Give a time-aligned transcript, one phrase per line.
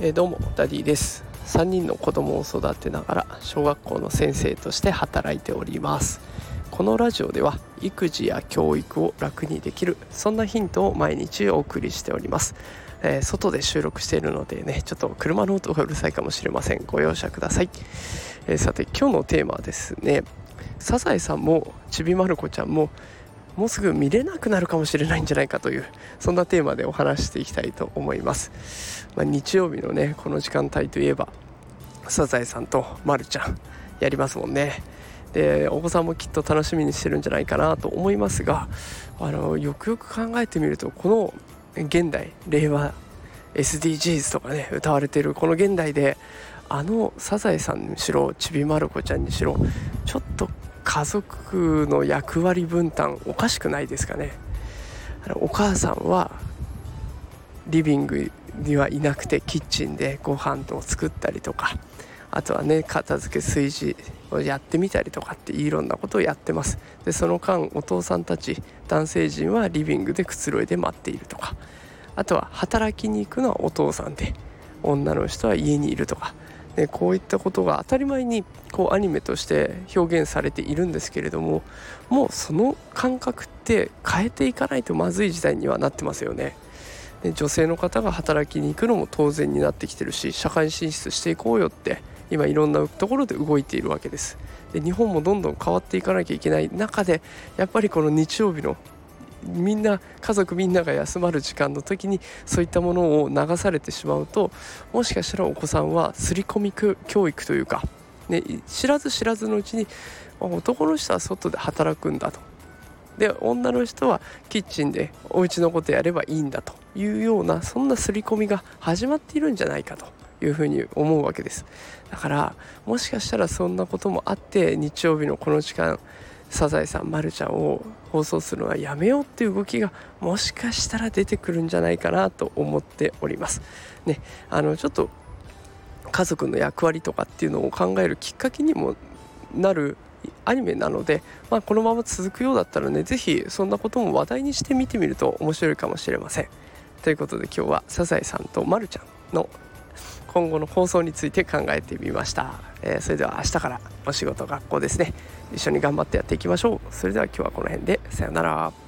[0.00, 1.24] えー、どうもダディです。
[1.46, 6.20] 3人の子供を育てながら小学校の先生として働いております。
[6.70, 12.54] このラジオでは育児や教育を楽にできるそんなヒントを毎日お送りしております、
[13.02, 16.84] えー、外で収録しているのでねちょっと車の音がうるさいかもしれません。
[16.86, 17.70] ご容赦ください、
[18.46, 20.22] えー、さて今日のテーマはですね
[20.78, 22.90] サザエさんもちびまる子ちゃんも
[23.58, 25.84] もうすぐ見れなくなるかもしれないんじゃないかという
[26.20, 31.28] そんなテーマでお話していきたいと思います、まあ、日曜日のねこの時間帯といえば
[32.06, 33.58] サザエさんとまるちゃん
[33.98, 34.80] やりますもんね。
[35.32, 38.68] でお子さんもきっと楽しみにしてるんじゃないかなと思いますが
[39.18, 41.34] あのよくよく考えてみるとこ
[41.74, 42.94] の現代令和
[43.54, 46.16] SDGs とかね歌われてるこの現代で
[46.68, 49.58] あのサザエさんにしろちびまる子ちゃんにしろ
[50.06, 50.48] ちょっと
[50.88, 54.32] 家族の役割分担おかしくないですかね。
[55.34, 56.30] お母さんは
[57.66, 61.76] リビングにはいなくてキッチンでご飯を作ったりとか
[62.30, 63.96] あとはね片付け炊事
[64.30, 66.78] をやってみたりとかっていろんなことをやってます。
[67.04, 71.54] でその間お父さんたち男性陣はリビングでくつろいで待っているとか
[72.16, 74.32] あとは働きに行くのはお父さんで
[74.82, 76.32] 女の人は家にいるとか、
[76.78, 81.62] ね、こういったことが当たり前にこうアニメとして表現されているんですけれども
[82.08, 86.56] もうその感覚って変えていかないとまずい時代にはなってますよね。
[87.22, 92.00] で女性の方が働きに行くのも当然になってきてるし社会進出していこうよって
[92.30, 94.38] 今いろんなところで動いているわけです
[94.72, 97.20] で日本もどんどん変わっていかなきゃいけない中で
[97.56, 98.76] やっぱりこの日曜日の
[99.44, 104.50] みんな家族みんなが休まる時間の時にそういったものを流されてしまうと
[104.92, 107.82] もしかしたらお子さんは刷り込み教育というか、
[108.28, 109.86] ね、知らず知らずのうちに
[110.40, 112.40] 男の人は外で働くんだと。
[113.18, 120.06] で女の人はキッチンでお家のことやればいいんだというようなそんな刷り込みが始まっているんじゃないかと
[120.40, 121.64] いうふうに思うわけです。
[122.10, 122.54] だから
[122.86, 125.98] もしかしたらそんなこともあって日曜日のこの時間
[126.50, 133.60] サザエさんまるちゃんを放送するのはやめようっていう動きがもしかしたら出てくるんじゃないかなと思っております。
[134.06, 134.20] ね
[134.50, 135.10] あのちょっと
[136.10, 138.96] 家族の役割とかっていうのを考えるきっかけにも
[139.54, 139.96] なる
[140.44, 146.48] アニメなので、まあ、このまま続くようだったらね是非そんなことも話題にしてみてみると面白いかもしれません。
[147.02, 149.48] ということで今日はサザエさんとまるちゃんの
[150.28, 155.14] 今後の放送について考えてみました、えー、それでは明日からお仕事学校ですね。
[155.52, 156.94] 一緒に頑張ってやっていきましょう。
[156.94, 158.00] それでは今日はこの辺で。
[158.10, 158.87] さようなら。